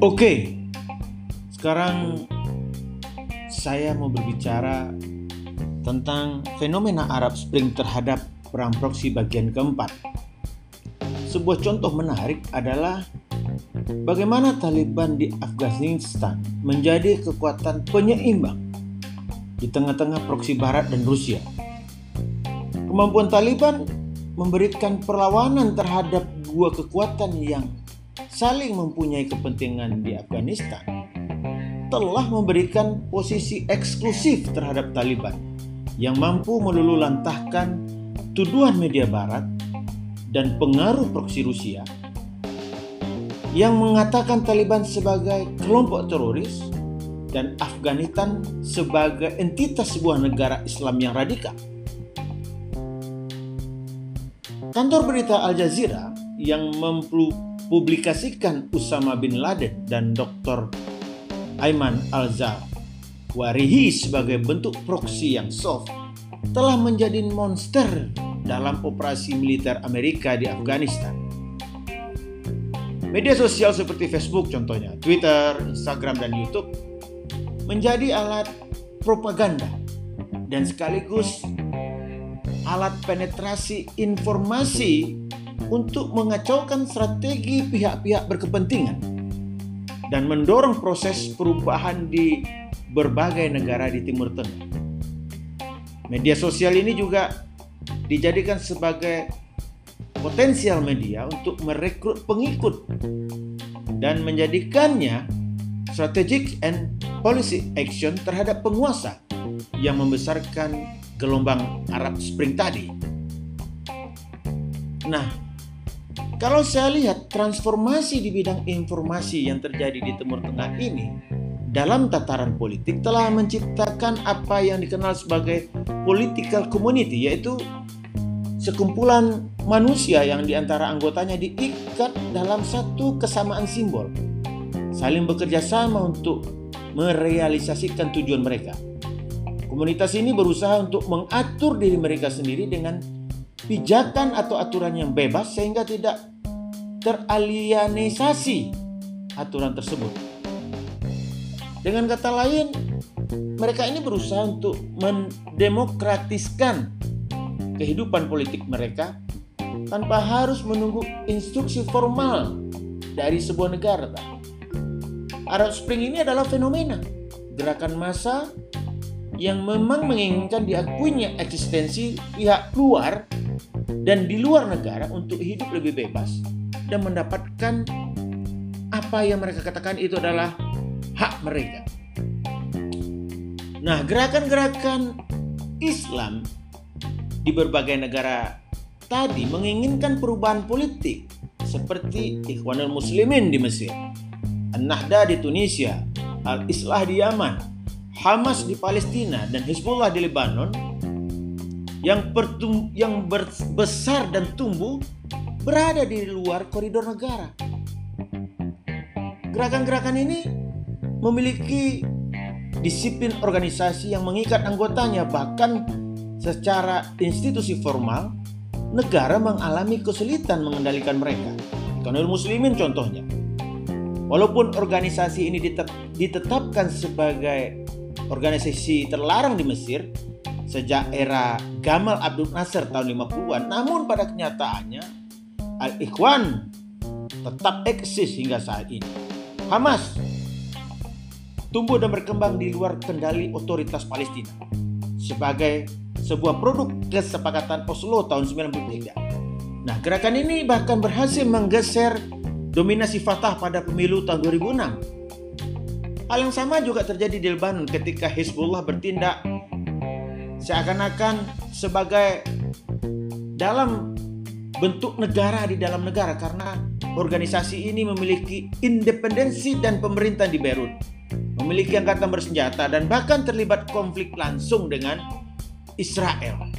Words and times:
Oke, 0.00 0.56
sekarang 1.52 2.24
saya 3.52 3.92
mau 3.92 4.08
berbicara 4.08 4.96
tentang 5.84 6.40
fenomena 6.56 7.04
Arab 7.04 7.36
Spring 7.36 7.76
terhadap 7.76 8.24
perang 8.48 8.72
proksi 8.80 9.12
bagian 9.12 9.52
keempat. 9.52 9.92
Sebuah 11.28 11.60
contoh 11.60 11.92
menarik 11.92 12.40
adalah 12.48 13.04
bagaimana 14.08 14.56
Taliban 14.56 15.20
di 15.20 15.36
Afghanistan 15.36 16.40
menjadi 16.64 17.20
kekuatan 17.20 17.84
penyeimbang 17.84 18.56
di 19.60 19.68
tengah-tengah 19.68 20.24
proksi 20.24 20.56
Barat 20.56 20.88
dan 20.88 21.04
Rusia. 21.04 21.44
Kemampuan 22.72 23.28
Taliban 23.28 23.84
memberikan 24.32 24.96
perlawanan 25.04 25.76
terhadap 25.76 26.24
dua 26.40 26.72
kekuatan 26.72 27.36
yang 27.44 27.68
saling 28.28 28.76
mempunyai 28.76 29.24
kepentingan 29.24 30.04
di 30.04 30.18
Afghanistan 30.18 30.84
telah 31.88 32.26
memberikan 32.28 33.08
posisi 33.08 33.64
eksklusif 33.66 34.52
terhadap 34.52 34.92
Taliban 34.92 35.34
yang 35.96 36.20
mampu 36.20 36.60
melululantahkan 36.60 37.80
tuduhan 38.36 38.76
media 38.76 39.08
barat 39.08 39.42
dan 40.30 40.60
pengaruh 40.60 41.08
proksi 41.10 41.42
Rusia 41.42 41.82
yang 43.50 43.74
mengatakan 43.80 44.46
Taliban 44.46 44.86
sebagai 44.86 45.48
kelompok 45.58 46.06
teroris 46.06 46.62
dan 47.34 47.58
Afghanistan 47.58 48.42
sebagai 48.62 49.34
entitas 49.38 49.98
sebuah 49.98 50.22
negara 50.22 50.62
Islam 50.66 50.98
yang 51.02 51.14
radikal. 51.14 51.54
Kantor 54.70 55.02
berita 55.10 55.42
Al 55.42 55.58
Jazeera 55.58 56.14
yang 56.40 56.72
mempublikasikan 56.80 58.72
Usama 58.72 59.12
bin 59.20 59.36
Laden 59.36 59.84
dan 59.84 60.16
Dr. 60.16 60.72
Ayman 61.60 62.00
Al-Zawahiri 62.16 63.92
sebagai 63.92 64.40
bentuk 64.40 64.72
proksi 64.88 65.36
yang 65.36 65.52
soft 65.52 65.92
telah 66.56 66.80
menjadi 66.80 67.20
monster 67.28 68.08
dalam 68.48 68.80
operasi 68.80 69.36
militer 69.36 69.84
Amerika 69.84 70.40
di 70.40 70.48
Afghanistan. 70.48 71.12
Media 73.12 73.36
sosial 73.36 73.76
seperti 73.76 74.08
Facebook 74.08 74.48
contohnya, 74.48 74.96
Twitter, 74.96 75.60
Instagram, 75.60 76.16
dan 76.16 76.32
YouTube 76.32 76.72
menjadi 77.68 78.16
alat 78.16 78.48
propaganda 79.04 79.68
dan 80.48 80.64
sekaligus 80.64 81.44
alat 82.64 82.96
penetrasi 83.04 83.92
informasi 84.00 85.19
untuk 85.70 86.10
mengacaukan 86.12 86.84
strategi 86.84 87.62
pihak-pihak 87.64 88.26
berkepentingan 88.26 88.98
dan 90.10 90.26
mendorong 90.26 90.82
proses 90.82 91.30
perubahan 91.38 92.10
di 92.10 92.42
berbagai 92.90 93.46
negara 93.54 93.86
di 93.86 94.02
Timur 94.02 94.34
Tengah. 94.34 94.66
Media 96.10 96.34
sosial 96.34 96.74
ini 96.74 96.98
juga 96.98 97.46
dijadikan 98.10 98.58
sebagai 98.58 99.30
potensial 100.18 100.82
media 100.82 101.30
untuk 101.30 101.62
merekrut 101.62 102.26
pengikut 102.26 102.82
dan 104.02 104.26
menjadikannya 104.26 105.30
strategic 105.94 106.58
and 106.66 106.98
policy 107.22 107.70
action 107.78 108.18
terhadap 108.26 108.66
penguasa 108.66 109.22
yang 109.78 110.02
membesarkan 110.02 110.98
gelombang 111.14 111.86
Arab 111.94 112.18
Spring 112.18 112.58
tadi. 112.58 112.90
Nah, 115.06 115.49
kalau 116.40 116.64
saya 116.64 116.88
lihat 116.88 117.28
transformasi 117.28 118.24
di 118.24 118.32
bidang 118.32 118.64
informasi 118.64 119.52
yang 119.52 119.60
terjadi 119.60 120.00
di 120.00 120.16
Timur 120.16 120.40
Tengah 120.40 120.72
ini 120.80 121.12
dalam 121.68 122.08
tataran 122.08 122.56
politik 122.56 123.04
telah 123.04 123.28
menciptakan 123.28 124.24
apa 124.24 124.64
yang 124.64 124.80
dikenal 124.80 125.12
sebagai 125.12 125.68
political 126.08 126.64
community 126.72 127.28
yaitu 127.28 127.60
sekumpulan 128.56 129.52
manusia 129.68 130.24
yang 130.24 130.48
di 130.48 130.56
antara 130.56 130.88
anggotanya 130.88 131.36
diikat 131.36 132.10
dalam 132.32 132.64
satu 132.64 133.20
kesamaan 133.20 133.68
simbol 133.68 134.08
saling 134.96 135.28
bekerja 135.28 135.60
sama 135.60 136.08
untuk 136.08 136.42
merealisasikan 136.96 138.10
tujuan 138.16 138.42
mereka. 138.42 138.74
Komunitas 139.70 140.18
ini 140.18 140.34
berusaha 140.34 140.82
untuk 140.82 141.06
mengatur 141.06 141.78
diri 141.78 141.94
mereka 141.94 142.26
sendiri 142.26 142.66
dengan 142.66 142.98
pijakan 143.70 144.34
atau 144.34 144.58
aturan 144.58 144.98
yang 144.98 145.14
bebas 145.14 145.54
sehingga 145.54 145.86
tidak 145.86 146.29
teralienisasi 147.00 148.70
aturan 149.40 149.72
tersebut. 149.72 150.12
Dengan 151.80 152.04
kata 152.04 152.28
lain, 152.28 152.68
mereka 153.56 153.88
ini 153.88 154.04
berusaha 154.04 154.44
untuk 154.44 154.76
mendemokratiskan 155.00 156.92
kehidupan 157.80 158.28
politik 158.28 158.60
mereka 158.68 159.16
tanpa 159.88 160.20
harus 160.20 160.60
menunggu 160.60 161.00
instruksi 161.24 161.88
formal 161.88 162.60
dari 163.16 163.40
sebuah 163.40 163.72
negara. 163.72 164.12
Arab 165.48 165.72
Spring 165.72 166.12
ini 166.12 166.20
adalah 166.20 166.44
fenomena 166.44 167.00
gerakan 167.56 167.96
massa 167.96 168.52
yang 169.40 169.64
memang 169.64 170.04
menginginkan 170.04 170.68
diakuinya 170.68 171.40
eksistensi 171.40 172.12
pihak 172.36 172.76
luar 172.76 173.24
dan 174.04 174.28
di 174.28 174.36
luar 174.36 174.68
negara 174.68 175.08
untuk 175.08 175.40
hidup 175.40 175.72
lebih 175.72 175.96
bebas 175.96 176.59
dan 176.90 177.06
mendapatkan 177.06 177.86
apa 178.90 179.18
yang 179.22 179.38
mereka 179.38 179.62
katakan 179.62 179.96
itu 179.96 180.18
adalah 180.18 180.52
hak 181.14 181.46
mereka. 181.46 181.86
Nah, 183.80 184.04
gerakan-gerakan 184.04 185.16
Islam 185.80 186.44
di 187.40 187.54
berbagai 187.54 187.96
negara 187.96 188.60
tadi 189.08 189.48
menginginkan 189.48 190.20
perubahan 190.20 190.68
politik 190.68 191.30
seperti 191.64 192.44
Ikhwanul 192.44 192.92
Muslimin 192.92 193.48
di 193.48 193.56
Mesir, 193.56 193.94
An-Nahda 194.76 195.30
di 195.30 195.40
Tunisia, 195.40 196.02
Al-Islah 196.44 197.02
di 197.08 197.24
Yaman, 197.24 197.54
Hamas 198.20 198.68
di 198.68 198.76
Palestina 198.76 199.48
dan 199.48 199.64
Hezbollah 199.64 200.12
di 200.12 200.28
Lebanon 200.28 200.68
yang, 202.04 202.32
yang 202.92 203.24
besar 203.72 204.28
dan 204.28 204.44
tumbuh 204.60 205.00
berada 205.60 206.08
di 206.08 206.24
luar 206.24 206.72
koridor 206.72 207.04
negara. 207.04 207.52
Gerakan-gerakan 209.50 210.16
ini 210.16 210.40
memiliki 211.20 212.00
disiplin 212.80 213.36
organisasi 213.44 214.16
yang 214.16 214.24
mengikat 214.24 214.64
anggotanya 214.64 215.28
bahkan 215.28 215.84
secara 216.40 217.12
institusi 217.20 217.76
formal 217.84 218.32
negara 218.96 219.36
mengalami 219.36 220.00
kesulitan 220.00 220.64
mengendalikan 220.64 221.20
mereka. 221.20 221.52
Kanul 222.00 222.26
Muslimin 222.30 222.72
contohnya. 222.72 223.20
Walaupun 224.30 224.72
organisasi 224.78 225.50
ini 225.50 225.58
ditetapkan 226.16 226.88
sebagai 226.88 227.84
organisasi 228.30 229.10
terlarang 229.10 229.58
di 229.58 229.64
Mesir 229.66 230.08
sejak 230.70 231.10
era 231.10 231.58
Gamal 231.82 232.22
Abdul 232.22 232.54
Nasser 232.54 232.86
tahun 232.88 233.10
50-an. 233.26 233.66
Namun 233.66 234.06
pada 234.06 234.30
kenyataannya 234.30 235.19
Al-Ikhwan 235.80 236.68
tetap 237.32 237.88
eksis 237.88 238.36
hingga 238.36 238.60
saat 238.60 238.92
ini. 238.92 239.08
Hamas 239.72 240.14
tumbuh 241.70 241.96
dan 241.96 242.10
berkembang 242.10 242.58
di 242.58 242.74
luar 242.74 242.98
kendali 242.98 243.54
otoritas 243.54 244.04
Palestina 244.04 244.50
sebagai 245.16 245.86
sebuah 246.18 246.58
produk 246.58 246.90
kesepakatan 247.08 247.86
Oslo 247.86 248.26
tahun 248.26 248.44
93. 248.44 249.86
Nah, 249.86 249.96
gerakan 250.04 250.36
ini 250.36 250.66
bahkan 250.66 251.00
berhasil 251.00 251.46
menggeser 251.46 252.20
dominasi 252.74 253.22
Fatah 253.22 253.56
pada 253.56 253.80
pemilu 253.80 254.22
tahun 254.28 254.44
2006 254.44 255.20
Hal 256.30 256.46
yang 256.46 256.54
sama 256.54 256.78
juga 256.78 257.02
terjadi 257.02 257.42
di 257.42 257.48
Lebanon 257.50 257.90
ketika 257.90 258.30
Hezbollah 258.30 258.86
bertindak 258.86 259.42
seakan-akan 260.62 261.42
sebagai 261.74 262.46
dalam 263.58 264.09
bentuk 264.80 265.20
negara 265.20 265.68
di 265.68 265.76
dalam 265.76 266.02
negara 266.02 266.34
karena 266.40 266.80
organisasi 267.14 267.92
ini 267.92 268.02
memiliki 268.08 268.72
independensi 268.80 269.76
dan 269.76 270.00
pemerintah 270.00 270.48
di 270.48 270.56
Beirut, 270.56 270.90
memiliki 271.60 272.00
angkatan 272.00 272.32
bersenjata 272.32 272.88
dan 272.88 273.04
bahkan 273.04 273.44
terlibat 273.44 273.92
konflik 273.92 274.32
langsung 274.40 274.88
dengan 274.88 275.20
Israel. 276.00 276.69